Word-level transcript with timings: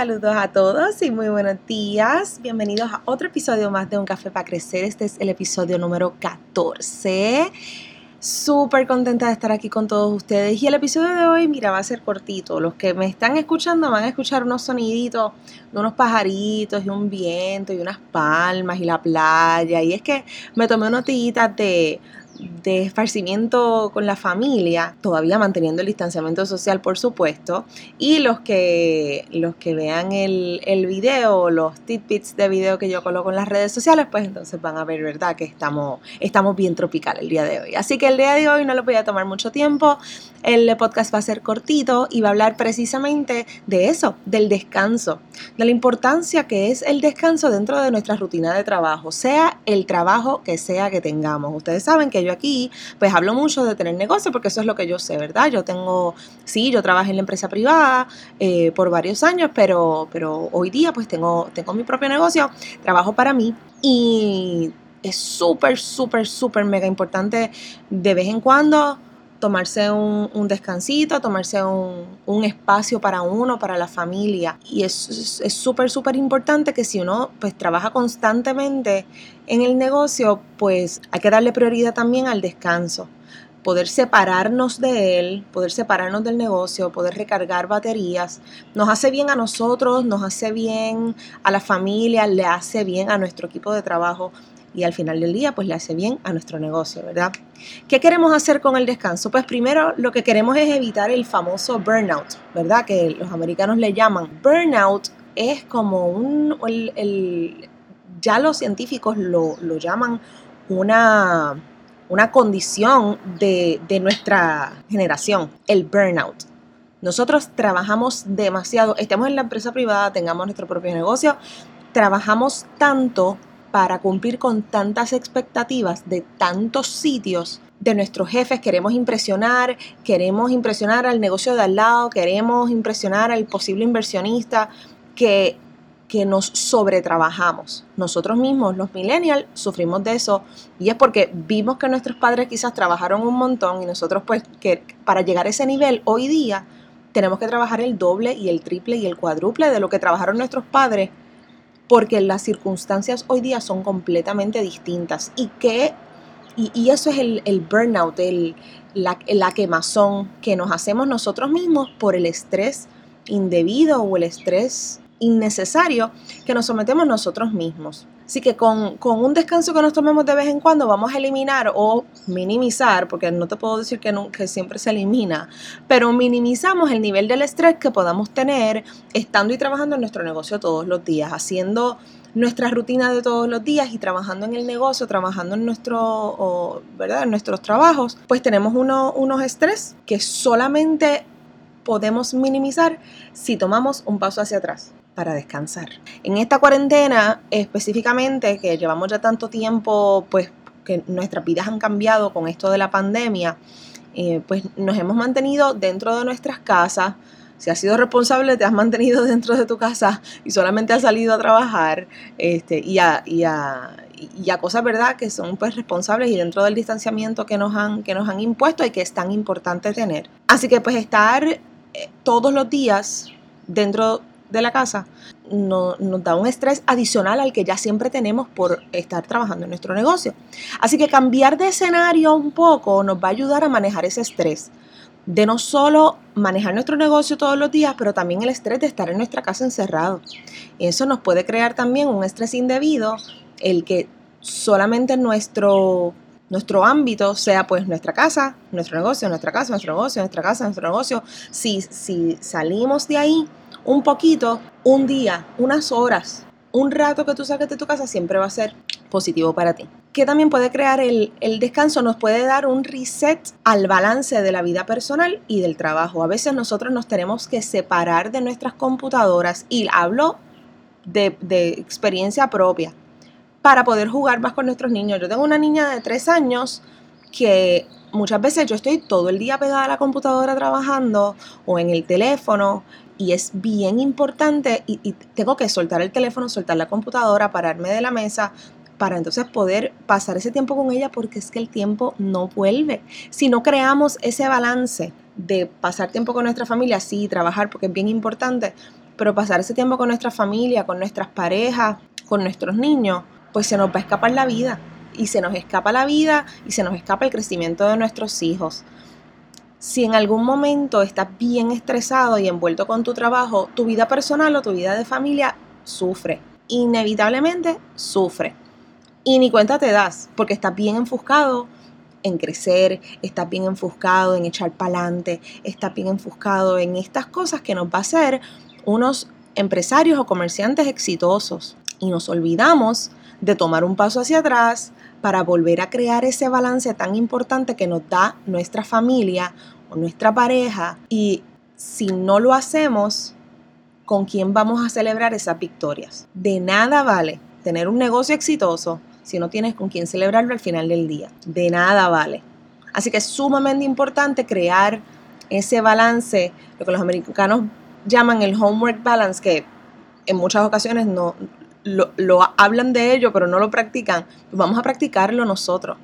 Saludos 0.00 0.34
a 0.34 0.48
todos 0.50 1.02
y 1.02 1.10
muy 1.10 1.28
buenos 1.28 1.56
días. 1.66 2.40
Bienvenidos 2.40 2.90
a 2.90 3.02
otro 3.04 3.28
episodio 3.28 3.70
más 3.70 3.90
de 3.90 3.98
Un 3.98 4.06
Café 4.06 4.30
para 4.30 4.46
Crecer. 4.46 4.84
Este 4.84 5.04
es 5.04 5.18
el 5.20 5.28
episodio 5.28 5.78
número 5.78 6.14
14. 6.18 7.52
Súper 8.18 8.86
contenta 8.86 9.26
de 9.26 9.32
estar 9.32 9.52
aquí 9.52 9.68
con 9.68 9.88
todos 9.88 10.10
ustedes. 10.10 10.62
Y 10.62 10.66
el 10.66 10.72
episodio 10.72 11.14
de 11.14 11.26
hoy, 11.26 11.48
mira, 11.48 11.70
va 11.70 11.76
a 11.76 11.82
ser 11.82 12.00
cortito. 12.00 12.60
Los 12.60 12.76
que 12.76 12.94
me 12.94 13.04
están 13.04 13.36
escuchando 13.36 13.90
van 13.90 14.04
a 14.04 14.08
escuchar 14.08 14.42
unos 14.42 14.62
soniditos 14.62 15.32
de 15.70 15.78
unos 15.78 15.92
pajaritos 15.92 16.82
y 16.82 16.88
un 16.88 17.10
viento 17.10 17.74
y 17.74 17.78
unas 17.78 17.98
palmas 17.98 18.80
y 18.80 18.84
la 18.84 19.02
playa. 19.02 19.82
Y 19.82 19.92
es 19.92 20.00
que 20.00 20.24
me 20.54 20.66
tomé 20.66 20.88
notitas 20.88 21.54
de 21.56 22.00
de 22.62 22.82
esparcimiento 22.82 23.90
con 23.92 24.06
la 24.06 24.16
familia, 24.16 24.96
todavía 25.00 25.38
manteniendo 25.38 25.82
el 25.82 25.86
distanciamiento 25.86 26.46
social, 26.46 26.80
por 26.80 26.98
supuesto, 26.98 27.64
y 27.98 28.18
los 28.18 28.40
que, 28.40 29.26
los 29.30 29.54
que 29.56 29.74
vean 29.74 30.12
el, 30.12 30.60
el 30.64 30.86
video, 30.86 31.50
los 31.50 31.80
tidbits 31.80 32.36
de 32.36 32.48
video 32.48 32.78
que 32.78 32.88
yo 32.88 33.02
coloco 33.02 33.30
en 33.30 33.36
las 33.36 33.48
redes 33.48 33.72
sociales, 33.72 34.06
pues 34.10 34.24
entonces 34.24 34.60
van 34.60 34.76
a 34.76 34.84
ver, 34.84 35.02
¿verdad?, 35.02 35.36
que 35.36 35.44
estamos, 35.44 36.00
estamos 36.20 36.56
bien 36.56 36.74
tropical 36.74 37.16
el 37.20 37.28
día 37.28 37.44
de 37.44 37.60
hoy. 37.60 37.74
Así 37.74 37.98
que 37.98 38.08
el 38.08 38.16
día 38.16 38.34
de 38.34 38.48
hoy 38.48 38.64
no 38.64 38.74
lo 38.74 38.82
voy 38.82 38.94
a 38.94 39.04
tomar 39.04 39.26
mucho 39.26 39.50
tiempo, 39.52 39.98
el 40.42 40.74
podcast 40.76 41.12
va 41.12 41.18
a 41.18 41.22
ser 41.22 41.42
cortito 41.42 42.08
y 42.10 42.20
va 42.20 42.28
a 42.28 42.30
hablar 42.30 42.56
precisamente 42.56 43.46
de 43.66 43.88
eso, 43.88 44.16
del 44.26 44.48
descanso, 44.48 45.20
de 45.56 45.64
la 45.64 45.70
importancia 45.70 46.46
que 46.46 46.70
es 46.70 46.82
el 46.82 47.00
descanso 47.00 47.50
dentro 47.50 47.80
de 47.80 47.90
nuestra 47.90 48.16
rutina 48.16 48.54
de 48.54 48.64
trabajo, 48.64 49.12
sea 49.12 49.60
el 49.66 49.86
trabajo 49.86 50.42
que 50.42 50.58
sea 50.58 50.90
que 50.90 51.00
tengamos. 51.00 51.54
Ustedes 51.54 51.82
saben 51.82 52.10
que 52.10 52.24
yo 52.24 52.29
aquí, 52.30 52.70
pues 52.98 53.14
hablo 53.14 53.34
mucho 53.34 53.64
de 53.64 53.74
tener 53.74 53.94
negocio 53.94 54.32
porque 54.32 54.48
eso 54.48 54.60
es 54.60 54.66
lo 54.66 54.74
que 54.74 54.86
yo 54.86 54.98
sé, 54.98 55.16
¿verdad? 55.16 55.48
Yo 55.50 55.64
tengo, 55.64 56.14
sí, 56.44 56.70
yo 56.70 56.82
trabajé 56.82 57.10
en 57.10 57.16
la 57.16 57.20
empresa 57.20 57.48
privada 57.48 58.08
eh, 58.38 58.72
por 58.72 58.90
varios 58.90 59.22
años, 59.22 59.50
pero, 59.54 60.08
pero 60.12 60.48
hoy 60.52 60.70
día 60.70 60.92
pues 60.92 61.08
tengo, 61.08 61.50
tengo 61.52 61.72
mi 61.72 61.84
propio 61.84 62.08
negocio, 62.08 62.50
trabajo 62.82 63.12
para 63.12 63.32
mí 63.32 63.54
y 63.82 64.72
es 65.02 65.16
súper, 65.16 65.78
súper, 65.78 66.26
súper 66.26 66.64
mega 66.64 66.86
importante 66.86 67.50
de 67.88 68.14
vez 68.14 68.28
en 68.28 68.40
cuando 68.40 68.98
tomarse 69.40 69.90
un, 69.90 70.46
descansito, 70.46 71.20
tomarse 71.20 71.62
un, 71.64 72.44
espacio 72.44 73.00
para 73.00 73.22
uno, 73.22 73.58
para 73.58 73.76
la 73.76 73.88
familia. 73.88 74.58
Y 74.64 74.84
es 74.84 74.92
súper, 75.48 75.90
súper 75.90 76.14
importante 76.16 76.72
que 76.72 76.84
si 76.84 77.00
uno 77.00 77.30
pues 77.40 77.56
trabaja 77.56 77.90
constantemente 77.90 79.06
en 79.46 79.62
el 79.62 79.76
negocio, 79.78 80.40
pues 80.58 81.00
hay 81.10 81.20
que 81.20 81.30
darle 81.30 81.52
prioridad 81.52 81.94
también 81.94 82.28
al 82.28 82.40
descanso. 82.40 83.08
Poder 83.64 83.88
separarnos 83.88 84.80
de 84.80 85.18
él, 85.18 85.44
poder 85.52 85.70
separarnos 85.70 86.24
del 86.24 86.38
negocio, 86.38 86.92
poder 86.92 87.14
recargar 87.14 87.66
baterías, 87.66 88.40
nos 88.74 88.88
hace 88.88 89.10
bien 89.10 89.28
a 89.28 89.36
nosotros, 89.36 90.04
nos 90.04 90.22
hace 90.22 90.50
bien 90.52 91.14
a 91.42 91.50
la 91.50 91.60
familia, 91.60 92.26
le 92.26 92.46
hace 92.46 92.84
bien 92.84 93.10
a 93.10 93.18
nuestro 93.18 93.48
equipo 93.48 93.72
de 93.72 93.82
trabajo 93.82 94.32
y 94.74 94.84
al 94.84 94.92
final 94.92 95.20
del 95.20 95.32
día 95.32 95.52
pues 95.52 95.66
le 95.66 95.74
hace 95.74 95.94
bien 95.94 96.18
a 96.24 96.32
nuestro 96.32 96.58
negocio, 96.58 97.02
¿verdad? 97.04 97.32
¿Qué 97.88 98.00
queremos 98.00 98.32
hacer 98.32 98.60
con 98.60 98.76
el 98.76 98.86
descanso? 98.86 99.30
Pues 99.30 99.44
primero 99.44 99.92
lo 99.96 100.12
que 100.12 100.22
queremos 100.22 100.56
es 100.56 100.68
evitar 100.74 101.10
el 101.10 101.24
famoso 101.24 101.78
burnout, 101.78 102.36
¿verdad? 102.54 102.84
Que 102.84 103.10
los 103.10 103.32
americanos 103.32 103.78
le 103.78 103.92
llaman. 103.92 104.40
Burnout 104.42 105.08
es 105.34 105.64
como 105.64 106.08
un, 106.08 106.56
ya 108.20 108.38
los 108.38 108.58
científicos 108.58 109.16
lo, 109.16 109.56
llaman 109.78 110.20
una, 110.68 111.60
una 112.08 112.30
condición 112.30 113.18
de, 113.38 113.80
de 113.88 114.00
nuestra 114.00 114.84
generación, 114.88 115.50
el 115.66 115.84
burnout. 115.84 116.44
Nosotros 117.02 117.48
trabajamos 117.54 118.24
demasiado, 118.26 118.94
estemos 118.96 119.26
en 119.28 119.36
la 119.36 119.42
empresa 119.42 119.72
privada, 119.72 120.12
tengamos 120.12 120.46
nuestro 120.46 120.66
propio 120.66 120.94
negocio, 120.94 121.36
trabajamos 121.92 122.66
tanto 122.76 123.38
para 123.70 124.00
cumplir 124.00 124.38
con 124.38 124.62
tantas 124.62 125.12
expectativas 125.12 126.08
de 126.08 126.22
tantos 126.38 126.88
sitios 126.88 127.60
de 127.78 127.94
nuestros 127.94 128.28
jefes, 128.28 128.60
queremos 128.60 128.92
impresionar, 128.92 129.76
queremos 130.04 130.50
impresionar 130.50 131.06
al 131.06 131.20
negocio 131.20 131.54
de 131.54 131.62
al 131.62 131.76
lado, 131.76 132.10
queremos 132.10 132.70
impresionar 132.70 133.30
al 133.30 133.46
posible 133.46 133.84
inversionista, 133.84 134.68
que, 135.14 135.56
que 136.08 136.26
nos 136.26 136.46
sobretrabajamos. 136.46 137.84
Nosotros 137.96 138.36
mismos, 138.36 138.76
los 138.76 138.92
millennials, 138.92 139.46
sufrimos 139.54 140.02
de 140.04 140.14
eso 140.14 140.42
y 140.78 140.90
es 140.90 140.94
porque 140.94 141.30
vimos 141.32 141.78
que 141.78 141.88
nuestros 141.88 142.16
padres 142.16 142.48
quizás 142.48 142.74
trabajaron 142.74 143.26
un 143.26 143.34
montón 143.34 143.82
y 143.82 143.86
nosotros 143.86 144.22
pues 144.26 144.42
que 144.60 144.82
para 145.04 145.22
llegar 145.22 145.46
a 145.46 145.50
ese 145.50 145.66
nivel 145.66 146.02
hoy 146.04 146.28
día 146.28 146.66
tenemos 147.12 147.38
que 147.38 147.48
trabajar 147.48 147.80
el 147.80 147.98
doble 147.98 148.34
y 148.34 148.48
el 148.48 148.60
triple 148.60 148.96
y 148.96 149.06
el 149.06 149.16
cuádruple 149.16 149.70
de 149.70 149.80
lo 149.80 149.88
que 149.88 149.98
trabajaron 149.98 150.38
nuestros 150.38 150.64
padres 150.64 151.10
porque 151.90 152.20
las 152.20 152.42
circunstancias 152.42 153.24
hoy 153.26 153.40
día 153.40 153.60
son 153.60 153.82
completamente 153.82 154.62
distintas 154.62 155.32
y 155.34 155.48
que 155.58 155.92
y, 156.56 156.90
eso 156.90 157.10
es 157.10 157.18
el, 157.18 157.60
burnout, 157.68 158.18
el, 158.20 158.54
la, 158.94 159.18
la, 159.26 159.50
quemazón 159.50 160.30
que 160.40 160.54
nos 160.54 160.70
hacemos 160.70 161.08
nosotros 161.08 161.50
mismos 161.50 161.90
por 161.98 162.14
el 162.14 162.26
estrés 162.26 162.86
indebido 163.26 164.02
o 164.02 164.16
el 164.16 164.22
estrés 164.22 165.00
innecesario 165.18 166.12
que 166.46 166.54
nos 166.54 166.66
sometemos 166.66 167.08
nosotros 167.08 167.52
mismos. 167.52 168.06
Así 168.30 168.40
que 168.40 168.54
con, 168.54 168.96
un 169.02 169.34
descanso 169.34 169.74
que 169.74 169.82
nos 169.82 169.92
tomemos 169.92 170.24
de 170.24 170.36
vez 170.36 170.46
en 170.46 170.60
cuando 170.60 170.86
vamos 170.86 171.12
a 171.12 171.18
eliminar 171.18 171.72
o 171.74 172.04
minimizar, 172.28 173.08
porque 173.08 173.32
no 173.32 173.48
te 173.48 173.56
puedo 173.56 173.78
decir 173.78 173.98
que, 173.98 174.14
que 174.30 174.46
siempre 174.46 174.78
se 174.78 174.90
elimina, 174.90 175.48
pero 175.88 176.12
minimizamos 176.12 176.92
el 176.92 177.02
nivel 177.02 177.26
del 177.26 177.42
estrés 177.42 177.78
que 177.80 177.90
podamos 177.90 178.30
tener 178.30 178.84
estando 179.14 179.52
y 179.52 179.58
trabajando 179.58 179.96
en 179.96 180.02
nuestro 180.02 180.22
negocio 180.22 180.60
todos 180.60 180.86
los 180.86 181.04
días, 181.04 181.32
haciendo 181.32 181.98
nuestra 182.36 182.70
rutina 182.70 183.12
de 183.12 183.20
todos 183.20 183.48
los 183.48 183.64
días 183.64 183.92
y 183.92 183.98
trabajando 183.98 184.46
en 184.46 184.54
el 184.54 184.64
negocio, 184.64 185.08
trabajando 185.08 185.56
en, 185.56 185.66
nuestro, 185.66 186.84
¿verdad? 186.96 187.24
en 187.24 187.30
nuestros 187.30 187.60
trabajos, 187.62 188.16
pues 188.28 188.42
tenemos 188.42 188.72
unos 188.76 189.42
estrés 189.42 189.96
que 190.06 190.20
solamente 190.20 191.24
podemos 191.82 192.32
minimizar 192.32 193.00
si 193.32 193.56
tomamos 193.56 194.04
un 194.06 194.20
paso 194.20 194.40
hacia 194.40 194.58
atrás 194.58 194.92
para 195.14 195.34
descansar. 195.34 195.88
En 196.22 196.36
esta 196.36 196.58
cuarentena 196.58 197.40
específicamente, 197.50 198.58
que 198.58 198.78
llevamos 198.78 199.08
ya 199.08 199.20
tanto 199.20 199.48
tiempo, 199.48 200.26
pues 200.30 200.50
que 200.84 201.02
nuestras 201.06 201.44
vidas 201.44 201.68
han 201.68 201.78
cambiado 201.78 202.32
con 202.32 202.48
esto 202.48 202.70
de 202.70 202.78
la 202.78 202.90
pandemia, 202.90 203.56
eh, 204.14 204.40
pues 204.46 204.64
nos 204.76 204.98
hemos 204.98 205.16
mantenido 205.16 205.74
dentro 205.74 206.18
de 206.18 206.24
nuestras 206.24 206.58
casas. 206.58 207.14
Si 207.58 207.68
has 207.68 207.78
sido 207.78 207.96
responsable, 207.96 208.56
te 208.56 208.64
has 208.64 208.72
mantenido 208.72 209.24
dentro 209.24 209.56
de 209.56 209.66
tu 209.66 209.78
casa 209.78 210.22
y 210.44 210.50
solamente 210.50 210.92
has 210.92 211.02
salido 211.02 211.34
a 211.34 211.38
trabajar 211.38 212.08
este, 212.38 212.78
y, 212.78 212.98
a, 212.98 213.22
cosas, 214.60 214.82
¿verdad?, 214.82 215.16
que 215.16 215.30
son 215.30 215.56
pues 215.56 215.76
responsables 215.76 216.30
y 216.30 216.36
dentro 216.36 216.64
del 216.64 216.74
distanciamiento 216.74 217.46
que 217.46 217.58
nos 217.58 217.76
han, 217.76 218.02
que 218.02 218.14
nos 218.14 218.28
han 218.28 218.40
impuesto 218.40 218.84
y 218.84 218.90
que 218.90 219.02
es 219.02 219.12
tan 219.12 219.30
importante 219.30 219.92
tener. 219.92 220.28
Así 220.48 220.68
que 220.68 220.80
pues 220.80 220.96
estar 220.96 221.44
eh, 221.44 221.60
todos 222.22 222.52
los 222.52 222.68
días 222.68 223.26
dentro 223.66 224.22
de 224.50 224.62
la 224.62 224.72
casa 224.72 225.06
no, 225.50 225.96
nos 225.98 226.22
da 226.22 226.36
un 226.36 226.46
estrés 226.46 226.82
adicional 226.86 227.40
al 227.40 227.52
que 227.52 227.64
ya 227.64 227.76
siempre 227.76 228.10
tenemos 228.10 228.48
por 228.48 228.82
estar 228.92 229.26
trabajando 229.26 229.64
en 229.64 229.70
nuestro 229.70 229.94
negocio. 229.94 230.34
Así 230.80 230.98
que 230.98 231.08
cambiar 231.08 231.56
de 231.58 231.68
escenario 231.68 232.34
un 232.34 232.52
poco 232.52 233.02
nos 233.02 233.18
va 233.22 233.28
a 233.28 233.32
ayudar 233.32 233.64
a 233.64 233.68
manejar 233.68 234.04
ese 234.04 234.20
estrés. 234.20 234.70
De 235.26 235.46
no 235.46 235.58
solo 235.58 236.16
manejar 236.34 236.74
nuestro 236.74 236.96
negocio 236.96 237.36
todos 237.36 237.58
los 237.58 237.70
días, 237.70 237.94
pero 237.98 238.14
también 238.14 238.42
el 238.42 238.48
estrés 238.48 238.80
de 238.80 238.86
estar 238.86 239.10
en 239.10 239.18
nuestra 239.18 239.42
casa 239.42 239.64
encerrado. 239.64 240.20
Eso 240.78 241.06
nos 241.06 241.20
puede 241.20 241.44
crear 241.44 241.74
también 241.74 242.08
un 242.08 242.24
estrés 242.24 242.54
indebido, 242.54 243.16
el 243.60 243.84
que 243.84 244.08
solamente 244.40 245.16
nuestro, 245.16 246.14
nuestro 246.50 246.84
ámbito 246.84 247.34
sea 247.36 247.66
pues 247.66 247.86
nuestra 247.86 248.12
casa, 248.12 248.56
nuestro 248.72 248.98
negocio, 248.98 249.28
nuestra 249.28 249.52
casa, 249.52 249.70
nuestro 249.70 249.94
negocio, 249.94 250.20
nuestra 250.20 250.42
casa, 250.42 250.64
nuestro 250.64 250.88
negocio. 250.88 251.22
Si, 251.50 251.80
si 251.80 252.36
salimos 252.40 253.08
de 253.08 253.16
ahí 253.16 253.48
un 253.84 254.02
poquito, 254.02 254.60
un 254.84 255.06
día, 255.06 255.46
unas 255.58 255.92
horas, 255.92 256.44
un 256.72 256.90
rato 256.90 257.24
que 257.24 257.34
tú 257.34 257.44
saques 257.44 257.68
de 257.68 257.76
tu 257.76 257.86
casa 257.86 258.06
siempre 258.06 258.38
va 258.38 258.46
a 258.46 258.50
ser 258.50 258.74
positivo 259.10 259.54
para 259.54 259.74
ti. 259.74 259.88
Que 260.12 260.26
también 260.26 260.50
puede 260.50 260.70
crear 260.70 261.00
el, 261.00 261.32
el, 261.40 261.60
descanso, 261.60 262.02
nos 262.02 262.16
puede 262.16 262.44
dar 262.44 262.66
un 262.66 262.82
reset 262.82 263.40
al 263.62 263.86
balance 263.86 264.42
de 264.42 264.52
la 264.52 264.62
vida 264.62 264.86
personal 264.86 265.40
y 265.46 265.60
del 265.60 265.76
trabajo. 265.76 266.24
A 266.24 266.26
veces 266.26 266.52
nosotros 266.52 266.92
nos 266.92 267.06
tenemos 267.06 267.46
que 267.46 267.62
separar 267.62 268.32
de 268.32 268.40
nuestras 268.40 268.72
computadoras 268.72 269.66
y 269.68 269.86
hablo 269.92 270.36
de, 271.04 271.36
de 271.40 271.68
experiencia 271.68 272.50
propia 272.50 272.92
para 273.62 273.84
poder 273.84 274.08
jugar 274.08 274.40
más 274.40 274.52
con 274.52 274.66
nuestros 274.66 274.90
niños. 274.90 275.20
Yo 275.20 275.28
tengo 275.28 275.42
una 275.42 275.58
niña 275.58 275.88
de 275.90 276.00
tres 276.00 276.28
años 276.28 276.82
que 277.30 277.86
muchas 278.12 278.40
veces 278.40 278.66
yo 278.66 278.74
estoy 278.74 278.98
todo 278.98 279.28
el 279.28 279.38
día 279.38 279.58
pegada 279.58 279.84
a 279.84 279.88
la 279.88 279.98
computadora 279.98 280.56
trabajando 280.56 281.36
o 281.66 281.78
en 281.78 281.90
el 281.90 282.04
teléfono 282.04 282.82
y 283.18 283.32
es 283.32 283.50
bien 283.54 284.00
importante 284.00 284.82
y, 284.86 284.98
y, 285.02 285.12
tengo 285.12 285.56
que 285.56 285.68
soltar 285.68 286.00
el 286.00 286.10
teléfono, 286.10 286.48
soltar 286.48 286.76
la 286.76 286.88
computadora, 286.88 287.52
pararme 287.52 287.90
de 287.90 288.00
la 288.00 288.10
mesa 288.10 288.52
para 289.00 289.16
entonces 289.16 289.44
poder 289.46 289.92
pasar 290.06 290.36
ese 290.36 290.50
tiempo 290.50 290.76
con 290.76 290.90
ella 290.90 291.10
porque 291.10 291.38
es 291.38 291.50
que 291.50 291.58
el 291.58 291.68
tiempo 291.68 292.14
no 292.18 292.48
vuelve. 292.48 293.02
Si 293.30 293.48
no 293.48 293.62
creamos 293.62 294.18
ese 294.20 294.48
balance 294.48 295.12
de 295.36 295.66
pasar 295.66 296.10
tiempo 296.10 296.34
con 296.34 296.44
nuestra 296.44 296.66
familia, 296.66 297.00
sí, 297.00 297.28
trabajar 297.28 297.70
porque 297.70 297.86
es 297.86 297.92
bien 297.92 298.08
importante, 298.08 298.74
pero 299.16 299.34
pasar 299.34 299.60
ese 299.60 299.74
tiempo 299.74 299.96
con 299.96 300.08
nuestra 300.08 300.30
familia, 300.30 300.84
con 300.84 300.98
nuestras 300.98 301.28
parejas, 301.28 301.96
con 302.28 302.42
nuestros 302.42 302.76
niños, 302.76 303.22
pues 303.52 303.66
se 303.66 303.76
nos 303.76 303.90
va 303.90 303.96
a 303.96 304.00
escapar 304.00 304.30
la 304.32 304.46
vida. 304.46 304.78
Y 305.12 305.26
se 305.26 305.40
nos 305.40 305.54
escapa 305.54 305.92
la 305.92 306.06
vida 306.06 306.46
y 306.66 306.72
se 306.72 306.82
nos 306.82 306.94
escapa 306.94 307.24
el 307.24 307.30
crecimiento 307.30 307.86
de 307.88 307.96
nuestros 307.96 308.42
hijos. 308.42 308.84
Si 309.78 310.04
en 310.04 310.14
algún 310.14 310.44
momento 310.44 311.02
estás 311.02 311.28
bien 311.38 311.70
estresado 311.72 312.38
y 312.38 312.48
envuelto 312.48 312.86
con 312.86 313.02
tu 313.02 313.14
trabajo, 313.14 313.68
tu 313.74 313.86
vida 313.86 314.06
personal 314.08 314.54
o 314.54 314.62
tu 314.62 314.72
vida 314.72 314.94
de 314.94 315.04
familia 315.04 315.56
sufre. 315.84 316.40
Inevitablemente 316.68 317.78
sufre. 317.96 318.54
Y 319.24 319.38
ni 319.38 319.50
cuenta 319.50 319.78
te 319.78 319.90
das, 319.90 320.28
porque 320.36 320.54
estás 320.54 320.74
bien 320.74 320.96
enfuscado 320.96 321.66
en 322.22 322.38
crecer, 322.38 323.00
estás 323.22 323.48
bien 323.48 323.64
enfuscado 323.64 324.36
en 324.36 324.44
echar 324.44 324.72
para 324.72 325.00
adelante, 325.00 325.40
estás 325.64 325.94
bien 325.94 326.08
enfuscado 326.08 326.78
en 326.78 326.96
estas 326.96 327.26
cosas 327.26 327.62
que 327.62 327.74
nos 327.74 327.86
va 327.86 327.98
a 327.98 328.00
hacer 328.02 328.40
unos 328.84 329.28
empresarios 329.54 330.18
o 330.18 330.26
comerciantes 330.26 330.86
exitosos. 330.86 331.76
Y 331.98 332.10
nos 332.10 332.28
olvidamos 332.28 333.10
de 333.40 333.54
tomar 333.54 333.84
un 333.84 333.96
paso 333.96 334.20
hacia 334.20 334.38
atrás 334.38 334.92
para 335.20 335.42
volver 335.42 335.80
a 335.80 335.90
crear 335.90 336.24
ese 336.24 336.48
balance 336.48 336.92
tan 336.94 337.14
importante 337.14 337.76
que 337.76 337.86
nos 337.86 338.08
da 338.08 338.36
nuestra 338.46 338.84
familia 338.84 339.54
o 339.90 339.96
nuestra 339.96 340.34
pareja. 340.34 340.98
Y 341.08 341.42
si 341.76 342.06
no 342.06 342.40
lo 342.40 342.52
hacemos, 342.52 343.34
¿con 344.04 344.24
quién 344.24 344.52
vamos 344.52 344.84
a 344.84 344.88
celebrar 344.88 345.34
esas 345.34 345.58
victorias? 345.58 346.28
De 346.34 346.60
nada 346.60 347.02
vale 347.02 347.40
tener 347.62 347.88
un 347.88 347.98
negocio 347.98 348.34
exitoso 348.34 349.00
si 349.22 349.38
no 349.38 349.50
tienes 349.50 349.74
con 349.74 349.88
quién 349.88 350.06
celebrarlo 350.06 350.52
al 350.52 350.60
final 350.60 350.88
del 350.88 351.06
día. 351.06 351.30
De 351.46 351.70
nada 351.70 352.08
vale. 352.08 352.42
Así 352.92 353.10
que 353.10 353.18
es 353.18 353.24
sumamente 353.24 353.84
importante 353.84 354.46
crear 354.46 355.00
ese 355.50 355.80
balance, 355.80 356.52
lo 356.78 356.86
que 356.86 356.92
los 356.92 357.00
americanos 357.00 357.62
llaman 358.06 358.42
el 358.42 358.54
homework 358.54 359.02
balance, 359.02 359.42
que 359.42 359.64
en 360.26 360.36
muchas 360.36 360.64
ocasiones 360.64 361.06
no, 361.06 361.34
lo, 361.84 362.54
hablan 362.56 362.92
de 362.92 363.14
ello, 363.14 363.32
pero 363.32 363.46
no 363.46 363.58
lo 363.58 363.70
practican, 363.70 364.24
pues 364.24 364.58
vamos 364.58 364.78
a 364.78 364.82
practicarlo 364.82 365.44
nosotros. 365.44 365.96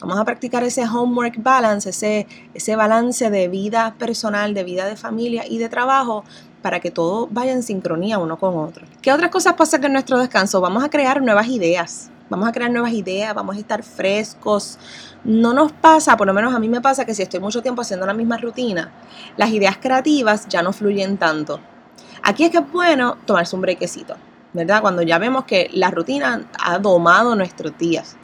Vamos 0.00 0.18
a 0.18 0.24
practicar 0.24 0.64
ese 0.64 0.84
homework 0.84 1.40
balance, 1.40 1.90
ese, 1.90 2.26
ese 2.54 2.74
balance 2.74 3.30
de 3.30 3.46
vida 3.46 3.94
personal, 3.98 4.52
de 4.52 4.64
vida 4.64 4.86
de 4.86 4.96
familia 4.96 5.44
y 5.48 5.58
de 5.58 5.68
trabajo 5.68 6.24
para 6.60 6.80
que 6.80 6.90
todo 6.90 7.28
vaya 7.30 7.52
en 7.52 7.62
sincronía 7.62 8.18
uno 8.18 8.36
con 8.36 8.56
otro. 8.56 8.84
¿Qué 9.00 9.12
otras 9.12 9.30
cosas 9.30 9.54
pasan 9.54 9.84
en 9.84 9.92
nuestro 9.92 10.18
descanso? 10.18 10.60
Vamos 10.60 10.82
a 10.82 10.90
crear 10.90 11.22
nuevas 11.22 11.46
ideas. 11.46 12.10
Vamos 12.30 12.48
a 12.48 12.52
crear 12.52 12.70
nuevas 12.70 12.92
ideas, 12.92 13.32
vamos 13.32 13.56
a 13.56 13.60
estar 13.60 13.84
frescos. 13.84 14.78
No 15.22 15.52
nos 15.52 15.70
pasa, 15.70 16.16
por 16.16 16.26
lo 16.26 16.34
menos 16.34 16.52
a 16.52 16.58
mí 16.58 16.68
me 16.68 16.80
pasa 16.80 17.04
que 17.04 17.14
si 17.14 17.22
estoy 17.22 17.38
mucho 17.38 17.62
tiempo 17.62 17.82
haciendo 17.82 18.06
la 18.06 18.14
misma 18.14 18.38
rutina, 18.38 18.90
las 19.36 19.50
ideas 19.50 19.76
creativas 19.80 20.48
ya 20.48 20.62
no 20.62 20.72
fluyen 20.72 21.16
tanto. 21.16 21.60
Aquí 22.24 22.42
es 22.42 22.50
que 22.50 22.58
es 22.58 22.72
bueno 22.72 23.18
tomarse 23.24 23.54
un 23.54 23.62
brequecito 23.62 24.16
¿verdad? 24.52 24.82
Cuando 24.82 25.02
ya 25.02 25.18
vemos 25.18 25.44
que 25.44 25.70
la 25.72 25.90
rutina 25.90 26.48
ha 26.62 26.78
domado 26.78 27.34
nuestros 27.34 27.76
días. 27.78 28.16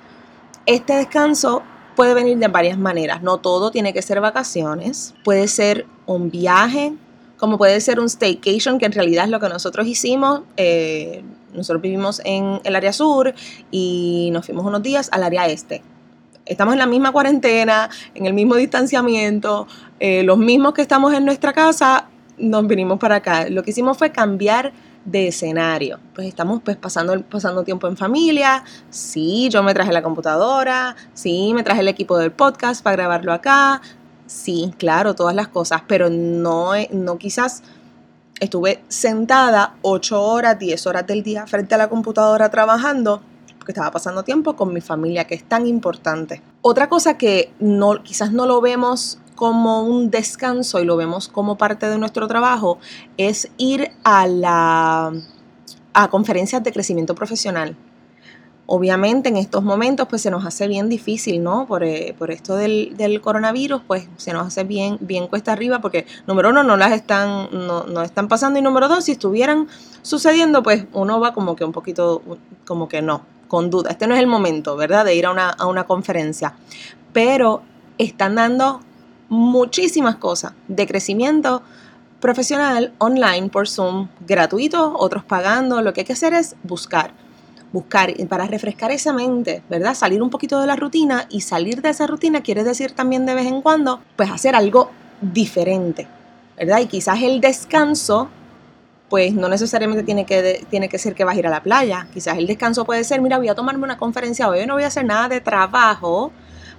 Este 0.66 0.94
descanso 0.94 1.62
puede 1.96 2.14
venir 2.14 2.38
de 2.38 2.48
varias 2.48 2.78
maneras. 2.78 3.22
No 3.22 3.38
todo 3.38 3.70
tiene 3.70 3.92
que 3.92 4.02
ser 4.02 4.20
vacaciones. 4.20 5.14
Puede 5.24 5.48
ser 5.48 5.86
un 6.06 6.30
viaje, 6.30 6.92
como 7.38 7.58
puede 7.58 7.80
ser 7.80 8.00
un 8.00 8.08
staycation, 8.08 8.78
que 8.78 8.86
en 8.86 8.92
realidad 8.92 9.24
es 9.24 9.30
lo 9.30 9.40
que 9.40 9.48
nosotros 9.48 9.86
hicimos. 9.86 10.42
Eh, 10.56 11.24
nosotros 11.54 11.82
vivimos 11.82 12.20
en 12.24 12.60
el 12.64 12.76
área 12.76 12.92
sur 12.92 13.34
y 13.70 14.30
nos 14.32 14.46
fuimos 14.46 14.64
unos 14.64 14.82
días 14.82 15.08
al 15.12 15.22
área 15.22 15.46
este. 15.46 15.82
Estamos 16.44 16.74
en 16.74 16.78
la 16.78 16.86
misma 16.86 17.12
cuarentena, 17.12 17.90
en 18.14 18.26
el 18.26 18.32
mismo 18.32 18.54
distanciamiento, 18.54 19.66
eh, 20.00 20.22
los 20.22 20.38
mismos 20.38 20.72
que 20.72 20.82
estamos 20.82 21.12
en 21.12 21.24
nuestra 21.24 21.52
casa, 21.52 22.08
nos 22.38 22.66
vinimos 22.66 22.98
para 22.98 23.16
acá. 23.16 23.48
Lo 23.50 23.62
que 23.62 23.70
hicimos 23.70 23.98
fue 23.98 24.12
cambiar 24.12 24.72
de 25.10 25.28
escenario. 25.28 25.98
Pues 26.14 26.28
estamos 26.28 26.60
pues 26.64 26.76
pasando, 26.76 27.20
pasando 27.22 27.64
tiempo 27.64 27.88
en 27.88 27.96
familia, 27.96 28.64
sí, 28.90 29.48
yo 29.50 29.62
me 29.62 29.74
traje 29.74 29.92
la 29.92 30.02
computadora, 30.02 30.96
sí, 31.14 31.52
me 31.54 31.62
traje 31.62 31.80
el 31.80 31.88
equipo 31.88 32.18
del 32.18 32.30
podcast 32.30 32.82
para 32.82 32.96
grabarlo 32.96 33.32
acá, 33.32 33.80
sí, 34.26 34.72
claro, 34.78 35.14
todas 35.14 35.34
las 35.34 35.48
cosas, 35.48 35.82
pero 35.86 36.10
no, 36.10 36.72
no 36.92 37.18
quizás 37.18 37.62
estuve 38.40 38.82
sentada 38.88 39.76
8 39.82 40.22
horas, 40.22 40.58
10 40.58 40.86
horas 40.86 41.06
del 41.06 41.22
día 41.22 41.46
frente 41.46 41.74
a 41.74 41.78
la 41.78 41.88
computadora 41.88 42.50
trabajando 42.50 43.22
porque 43.58 43.72
estaba 43.72 43.90
pasando 43.90 44.22
tiempo 44.22 44.56
con 44.56 44.72
mi 44.72 44.80
familia, 44.80 45.26
que 45.26 45.34
es 45.34 45.44
tan 45.44 45.66
importante. 45.66 46.40
Otra 46.62 46.88
cosa 46.88 47.18
que 47.18 47.52
no, 47.58 48.02
quizás 48.02 48.32
no 48.32 48.46
lo 48.46 48.60
vemos 48.60 49.18
como 49.38 49.84
un 49.84 50.10
descanso 50.10 50.80
y 50.80 50.84
lo 50.84 50.96
vemos 50.96 51.28
como 51.28 51.56
parte 51.56 51.88
de 51.88 51.96
nuestro 51.96 52.26
trabajo 52.26 52.78
es 53.18 53.48
ir 53.56 53.92
a 54.02 54.26
la 54.26 55.12
a 55.92 56.08
conferencias 56.10 56.60
de 56.64 56.72
crecimiento 56.72 57.14
profesional. 57.14 57.76
Obviamente 58.66 59.28
en 59.28 59.36
estos 59.36 59.62
momentos 59.62 60.08
pues 60.08 60.22
se 60.22 60.32
nos 60.32 60.44
hace 60.44 60.66
bien 60.66 60.88
difícil, 60.88 61.40
¿no? 61.40 61.66
Por, 61.68 61.84
eh, 61.84 62.16
esto 62.30 62.56
del, 62.56 63.20
coronavirus 63.22 63.82
pues 63.86 64.08
se 64.16 64.32
nos 64.32 64.44
hace 64.44 64.64
bien, 64.64 64.98
bien 65.00 65.28
cuesta 65.28 65.52
arriba 65.52 65.80
porque 65.80 66.04
número 66.26 66.48
uno 66.48 66.64
no 66.64 66.76
las 66.76 66.90
están, 66.90 67.48
no, 67.52 67.84
no 67.84 68.02
están 68.02 68.26
pasando 68.26 68.58
y 68.58 68.62
número 68.62 68.88
dos 68.88 69.04
si 69.04 69.12
estuvieran 69.12 69.68
sucediendo 70.02 70.64
pues 70.64 70.86
uno 70.94 71.20
va 71.20 71.32
como 71.32 71.54
que 71.54 71.62
un 71.62 71.70
poquito, 71.70 72.22
como 72.66 72.88
que 72.88 73.02
no, 73.02 73.22
con 73.46 73.70
duda. 73.70 73.92
Este 73.92 74.08
no 74.08 74.14
es 74.14 74.20
el 74.20 74.26
momento, 74.26 74.74
¿verdad? 74.74 75.04
De 75.04 75.14
ir 75.14 75.26
a 75.26 75.30
una, 75.30 75.50
a 75.50 75.66
una 75.66 75.84
conferencia. 75.84 76.56
Pero 77.12 77.62
están 77.98 78.34
dando 78.34 78.80
muchísimas 79.28 80.16
cosas 80.16 80.52
de 80.68 80.86
crecimiento 80.86 81.62
profesional 82.20 82.92
online 82.98 83.48
por 83.48 83.68
Zoom, 83.68 84.08
gratuito, 84.26 84.94
otros 84.98 85.24
pagando. 85.24 85.82
Lo 85.82 85.92
que 85.92 86.00
hay 86.00 86.06
que 86.06 86.12
hacer 86.12 86.34
es 86.34 86.56
buscar, 86.62 87.12
buscar 87.72 88.12
para 88.26 88.46
refrescar 88.46 88.90
esa 88.90 89.12
mente, 89.12 89.62
¿verdad? 89.68 89.94
Salir 89.94 90.22
un 90.22 90.30
poquito 90.30 90.60
de 90.60 90.66
la 90.66 90.76
rutina 90.76 91.26
y 91.30 91.42
salir 91.42 91.82
de 91.82 91.90
esa 91.90 92.06
rutina 92.06 92.42
quiere 92.42 92.64
decir 92.64 92.92
también 92.92 93.26
de 93.26 93.34
vez 93.34 93.46
en 93.46 93.62
cuando, 93.62 94.00
pues 94.16 94.30
hacer 94.30 94.56
algo 94.56 94.90
diferente, 95.20 96.08
¿verdad? 96.56 96.80
Y 96.80 96.86
quizás 96.86 97.22
el 97.22 97.40
descanso 97.40 98.28
pues 99.08 99.32
no 99.32 99.48
necesariamente 99.48 100.02
tiene 100.02 100.26
que, 100.26 100.66
tiene 100.68 100.88
que 100.88 100.98
ser 100.98 101.14
que 101.14 101.24
vas 101.24 101.34
a 101.34 101.38
ir 101.38 101.46
a 101.46 101.50
la 101.50 101.62
playa. 101.62 102.06
Quizás 102.12 102.36
el 102.36 102.46
descanso 102.46 102.84
puede 102.84 103.04
ser, 103.04 103.22
mira, 103.22 103.38
voy 103.38 103.48
a 103.48 103.54
tomarme 103.54 103.84
una 103.84 103.96
conferencia 103.96 104.48
hoy, 104.48 104.66
no 104.66 104.74
voy 104.74 104.82
a 104.82 104.88
hacer 104.88 105.04
nada 105.04 105.28
de 105.28 105.40
trabajo, 105.40 106.30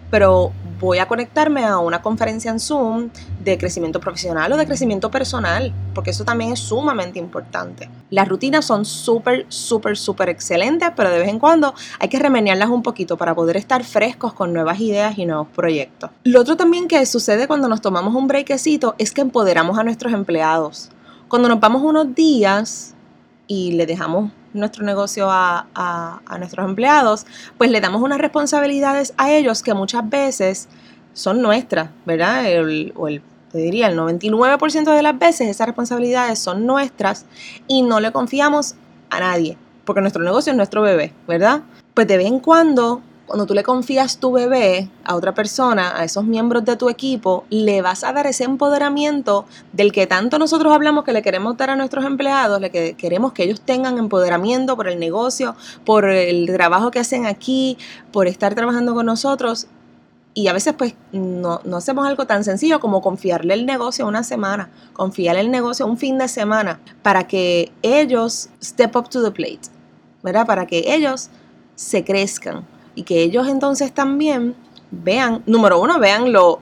pero 0.09 0.51
voy 0.79 0.99
a 0.99 1.07
conectarme 1.07 1.65
a 1.65 1.77
una 1.79 2.01
conferencia 2.01 2.51
en 2.51 2.59
Zoom 2.59 3.09
de 3.43 3.57
crecimiento 3.57 3.99
profesional 3.99 4.51
o 4.51 4.57
de 4.57 4.65
crecimiento 4.65 5.11
personal, 5.11 5.73
porque 5.93 6.11
eso 6.11 6.23
también 6.23 6.53
es 6.53 6.59
sumamente 6.59 7.19
importante. 7.19 7.89
Las 8.09 8.27
rutinas 8.27 8.65
son 8.65 8.85
súper, 8.85 9.45
súper, 9.49 9.97
súper 9.97 10.29
excelentes, 10.29 10.89
pero 10.95 11.09
de 11.09 11.19
vez 11.19 11.27
en 11.27 11.39
cuando 11.39 11.73
hay 11.99 12.07
que 12.07 12.19
remenearlas 12.19 12.69
un 12.69 12.81
poquito 12.81 13.17
para 13.17 13.35
poder 13.35 13.57
estar 13.57 13.83
frescos 13.83 14.33
con 14.33 14.53
nuevas 14.53 14.79
ideas 14.79 15.17
y 15.17 15.25
nuevos 15.25 15.47
proyectos. 15.53 16.11
Lo 16.23 16.41
otro 16.41 16.55
también 16.55 16.87
que 16.87 17.05
sucede 17.05 17.47
cuando 17.47 17.67
nos 17.67 17.81
tomamos 17.81 18.15
un 18.15 18.27
breakcito 18.27 18.95
es 18.97 19.11
que 19.11 19.21
empoderamos 19.21 19.77
a 19.77 19.83
nuestros 19.83 20.13
empleados. 20.13 20.89
Cuando 21.27 21.49
nos 21.49 21.59
vamos 21.59 21.83
unos 21.83 22.15
días 22.15 22.95
y 23.47 23.73
le 23.73 23.85
dejamos 23.85 24.31
nuestro 24.53 24.83
negocio 24.85 25.27
a, 25.29 26.21
nuestros 26.37 26.67
empleados, 26.67 27.25
pues 27.57 27.71
le 27.71 27.81
damos 27.81 28.01
unas 28.01 28.19
responsabilidades 28.19 29.13
a 29.17 29.31
ellos 29.31 29.63
que 29.63 29.73
muchas 29.73 30.09
veces 30.09 30.67
son 31.13 31.41
nuestras, 31.41 31.89
¿verdad? 32.05 32.43
o 32.95 33.07
el, 33.07 33.21
te 33.51 33.57
diría, 33.57 33.87
el 33.87 33.97
99% 33.97 34.95
de 34.95 35.01
las 35.01 35.17
veces 35.17 35.49
esas 35.49 35.67
responsabilidades 35.67 36.39
son 36.39 36.65
nuestras 36.65 37.25
y 37.67 37.81
no 37.81 37.99
le 37.99 38.11
confiamos 38.11 38.75
a 39.09 39.19
nadie, 39.19 39.57
porque 39.85 40.01
nuestro 40.01 40.23
negocio 40.23 40.51
es 40.51 40.57
nuestro 40.57 40.81
bebé, 40.81 41.13
¿verdad? 41.27 41.61
pues 41.99 42.07
de 42.07 42.15
vez 42.15 42.27
en 42.27 42.39
cuando 42.39 43.01
cuando 43.29 43.45
tú 43.45 43.53
le 43.53 43.61
confías 43.63 44.17
tu 44.17 44.31
bebé 44.31 44.89
a 45.05 45.15
otra 45.15 45.35
persona, 45.35 45.95
a 45.95 46.03
esos 46.03 46.25
miembros 46.25 46.65
de 46.65 46.75
tu 46.75 46.89
equipo, 46.89 47.45
le 47.51 47.81
vas 47.83 48.03
a 48.03 48.11
dar 48.11 48.25
ese 48.25 48.43
empoderamiento 48.43 49.45
del 49.71 49.91
que 49.91 50.07
tanto 50.07 50.39
nosotros 50.39 50.73
hablamos 50.73 51.03
que 51.03 51.13
le 51.13 51.21
queremos 51.21 51.55
dar 51.55 51.69
a 51.69 51.75
nuestros 51.75 52.05
empleados, 52.05 52.59
le 52.59 52.71
que 52.71 52.95
queremos 52.95 53.31
que 53.31 53.43
ellos 53.43 53.61
tengan 53.61 53.99
empoderamiento 53.99 54.75
por 54.75 54.87
el 54.87 54.99
negocio, 54.99 55.55
por 55.85 56.09
el 56.09 56.47
trabajo 56.47 56.89
que 56.89 56.97
hacen 56.97 57.27
aquí, 57.27 57.77
por 58.11 58.25
estar 58.25 58.55
trabajando 58.55 58.95
con 58.95 59.05
nosotros. 59.05 59.67
Y 60.33 60.47
a 60.47 60.53
veces 60.53 60.73
pues 60.73 60.95
no, 61.11 61.61
no 61.63 61.77
hacemos 61.77 62.07
algo 62.07 62.25
tan 62.25 62.43
sencillo 62.43 62.79
como 62.79 63.01
confiarle 63.01 63.53
el 63.53 63.67
negocio 63.67 64.07
una 64.07 64.23
semana, 64.23 64.71
confiarle 64.93 65.41
el 65.41 65.51
negocio 65.51 65.85
un 65.85 65.97
fin 65.97 66.17
de 66.17 66.27
semana, 66.27 66.79
para 67.03 67.27
que 67.27 67.71
ellos 67.83 68.49
step 68.59 68.95
up 68.95 69.07
to 69.07 69.23
the 69.23 69.29
plate, 69.29 69.69
¿verdad? 70.23 70.47
Para 70.47 70.65
que 70.65 70.95
ellos 70.95 71.29
se 71.75 72.03
crezcan 72.03 72.65
y 72.99 73.03
que 73.03 73.21
ellos 73.21 73.47
entonces 73.47 73.93
también 73.93 74.55
vean, 74.91 75.41
número 75.45 75.79
uno, 75.79 75.99
vean 75.99 76.33
lo, 76.33 76.59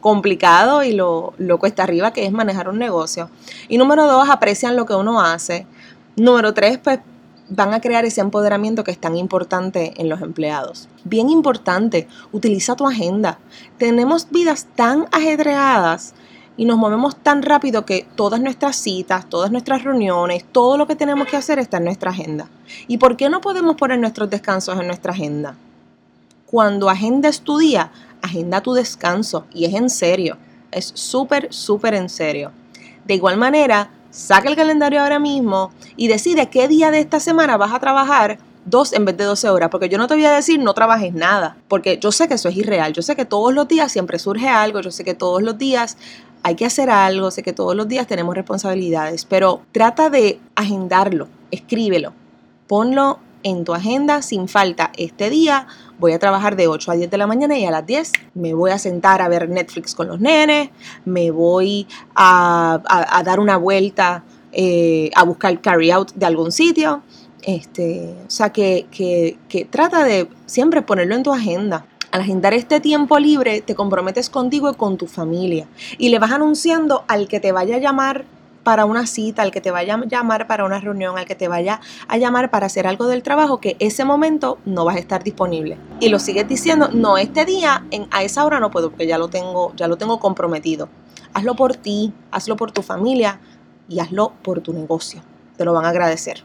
complicado 0.00 0.82
y 0.82 0.92
lo, 0.92 1.32
lo 1.38 1.58
cuesta 1.60 1.84
arriba 1.84 2.12
que 2.12 2.26
es 2.26 2.32
manejar 2.32 2.68
un 2.68 2.80
negocio. 2.80 3.30
Y 3.68 3.78
número 3.78 4.04
dos, 4.08 4.28
aprecian 4.28 4.74
lo 4.74 4.84
que 4.84 4.94
uno 4.94 5.20
hace. 5.20 5.68
Número 6.16 6.54
tres, 6.54 6.78
pues 6.78 6.98
van 7.48 7.72
a 7.72 7.80
crear 7.80 8.04
ese 8.04 8.20
empoderamiento 8.20 8.82
que 8.82 8.90
es 8.90 8.98
tan 8.98 9.16
importante 9.16 9.94
en 9.96 10.08
los 10.08 10.22
empleados. 10.22 10.88
Bien 11.04 11.30
importante, 11.30 12.08
utiliza 12.32 12.74
tu 12.74 12.88
agenda. 12.88 13.38
Tenemos 13.78 14.30
vidas 14.30 14.66
tan 14.74 15.06
ajedreadas 15.12 16.14
y 16.56 16.64
nos 16.64 16.78
movemos 16.78 17.16
tan 17.16 17.42
rápido 17.42 17.84
que 17.84 18.06
todas 18.14 18.40
nuestras 18.40 18.76
citas, 18.76 19.28
todas 19.28 19.50
nuestras 19.50 19.82
reuniones, 19.82 20.44
todo 20.44 20.76
lo 20.76 20.86
que 20.86 20.96
tenemos 20.96 21.28
que 21.28 21.36
hacer 21.36 21.58
está 21.58 21.78
en 21.78 21.84
nuestra 21.84 22.10
agenda. 22.10 22.48
¿Y 22.86 22.98
por 22.98 23.16
qué 23.16 23.28
no 23.28 23.40
podemos 23.40 23.76
poner 23.76 23.98
nuestros 23.98 24.30
descansos 24.30 24.78
en 24.78 24.86
nuestra 24.86 25.12
agenda? 25.12 25.56
Cuando 26.46 26.88
agendas 26.88 27.40
tu 27.40 27.58
día, 27.58 27.90
agenda 28.22 28.60
tu 28.60 28.74
descanso 28.74 29.46
y 29.52 29.64
es 29.64 29.74
en 29.74 29.90
serio, 29.90 30.36
es 30.70 30.92
súper, 30.94 31.52
súper 31.52 31.94
en 31.94 32.08
serio. 32.08 32.52
De 33.04 33.14
igual 33.14 33.36
manera, 33.36 33.90
saca 34.10 34.48
el 34.48 34.56
calendario 34.56 35.02
ahora 35.02 35.18
mismo 35.18 35.72
y 35.96 36.06
decide 36.08 36.48
qué 36.48 36.68
día 36.68 36.90
de 36.90 37.00
esta 37.00 37.18
semana 37.18 37.56
vas 37.56 37.72
a 37.72 37.80
trabajar 37.80 38.38
dos 38.64 38.92
en 38.92 39.04
vez 39.04 39.16
de 39.16 39.24
12 39.24 39.50
horas, 39.50 39.68
porque 39.70 39.88
yo 39.88 39.98
no 39.98 40.06
te 40.06 40.14
voy 40.14 40.24
a 40.24 40.32
decir 40.32 40.58
no 40.58 40.72
trabajes 40.72 41.12
nada, 41.12 41.56
porque 41.68 41.98
yo 41.98 42.12
sé 42.12 42.28
que 42.28 42.34
eso 42.34 42.48
es 42.48 42.56
irreal, 42.56 42.92
yo 42.92 43.02
sé 43.02 43.14
que 43.16 43.24
todos 43.24 43.52
los 43.52 43.68
días 43.68 43.92
siempre 43.92 44.18
surge 44.18 44.48
algo, 44.48 44.80
yo 44.80 44.90
sé 44.90 45.04
que 45.04 45.14
todos 45.14 45.42
los 45.42 45.58
días 45.58 45.98
hay 46.44 46.56
que 46.56 46.66
hacer 46.66 46.90
algo, 46.90 47.30
sé 47.30 47.42
que 47.42 47.54
todos 47.54 47.74
los 47.74 47.88
días 47.88 48.06
tenemos 48.06 48.34
responsabilidades, 48.34 49.24
pero 49.24 49.62
trata 49.72 50.10
de 50.10 50.38
agendarlo, 50.54 51.26
escríbelo, 51.50 52.12
ponlo 52.68 53.18
en 53.42 53.64
tu 53.64 53.72
agenda 53.72 54.20
sin 54.20 54.46
falta. 54.46 54.92
Este 54.98 55.30
día 55.30 55.66
voy 55.98 56.12
a 56.12 56.18
trabajar 56.18 56.54
de 56.54 56.68
8 56.68 56.90
a 56.90 56.94
10 56.96 57.10
de 57.10 57.16
la 57.16 57.26
mañana 57.26 57.56
y 57.56 57.64
a 57.64 57.70
las 57.70 57.86
10 57.86 58.12
me 58.34 58.52
voy 58.52 58.72
a 58.72 58.78
sentar 58.78 59.22
a 59.22 59.28
ver 59.28 59.48
Netflix 59.48 59.94
con 59.94 60.06
los 60.06 60.20
nenes, 60.20 60.68
me 61.06 61.30
voy 61.30 61.86
a, 62.14 63.22
dar 63.24 63.40
una 63.40 63.56
vuelta 63.56 64.22
eh, 64.52 65.10
a 65.14 65.24
buscar 65.24 65.58
carry 65.62 65.90
out 65.90 66.12
de 66.12 66.26
algún 66.26 66.52
sitio. 66.52 67.02
Este, 67.40 68.14
o 68.26 68.30
sea, 68.30 68.50
que, 68.52 68.86
que, 68.90 69.38
que 69.48 69.64
trata 69.64 70.04
de 70.04 70.28
siempre 70.44 70.82
ponerlo 70.82 71.14
en 71.14 71.22
tu 71.22 71.32
agenda. 71.32 71.86
Al 72.14 72.20
agendar 72.20 72.54
este 72.54 72.78
tiempo 72.78 73.18
libre, 73.18 73.60
te 73.60 73.74
comprometes 73.74 74.30
contigo 74.30 74.70
y 74.70 74.74
con 74.76 74.96
tu 74.96 75.08
familia. 75.08 75.66
Y 75.98 76.10
le 76.10 76.20
vas 76.20 76.30
anunciando 76.30 77.02
al 77.08 77.26
que 77.26 77.40
te 77.40 77.50
vaya 77.50 77.74
a 77.74 77.78
llamar 77.80 78.24
para 78.62 78.84
una 78.84 79.08
cita, 79.08 79.42
al 79.42 79.50
que 79.50 79.60
te 79.60 79.72
vaya 79.72 79.94
a 79.96 80.06
llamar 80.06 80.46
para 80.46 80.64
una 80.64 80.78
reunión, 80.78 81.18
al 81.18 81.24
que 81.24 81.34
te 81.34 81.48
vaya 81.48 81.80
a 82.06 82.16
llamar 82.16 82.52
para 82.52 82.66
hacer 82.66 82.86
algo 82.86 83.08
del 83.08 83.24
trabajo, 83.24 83.58
que 83.58 83.74
ese 83.80 84.04
momento 84.04 84.58
no 84.64 84.84
vas 84.84 84.94
a 84.94 85.00
estar 85.00 85.24
disponible. 85.24 85.76
Y 85.98 86.08
lo 86.08 86.20
sigues 86.20 86.46
diciendo, 86.46 86.88
no, 86.92 87.18
este 87.18 87.44
día 87.44 87.84
en, 87.90 88.06
a 88.12 88.22
esa 88.22 88.44
hora 88.44 88.60
no 88.60 88.70
puedo 88.70 88.90
porque 88.90 89.08
ya 89.08 89.18
lo 89.18 89.26
tengo, 89.26 89.72
ya 89.74 89.88
lo 89.88 89.96
tengo 89.96 90.20
comprometido. 90.20 90.88
Hazlo 91.32 91.56
por 91.56 91.74
ti, 91.74 92.12
hazlo 92.30 92.54
por 92.54 92.70
tu 92.70 92.82
familia 92.82 93.40
y 93.88 93.98
hazlo 93.98 94.34
por 94.44 94.60
tu 94.60 94.72
negocio. 94.72 95.20
Te 95.56 95.64
lo 95.64 95.72
van 95.72 95.84
a 95.84 95.88
agradecer. 95.88 96.44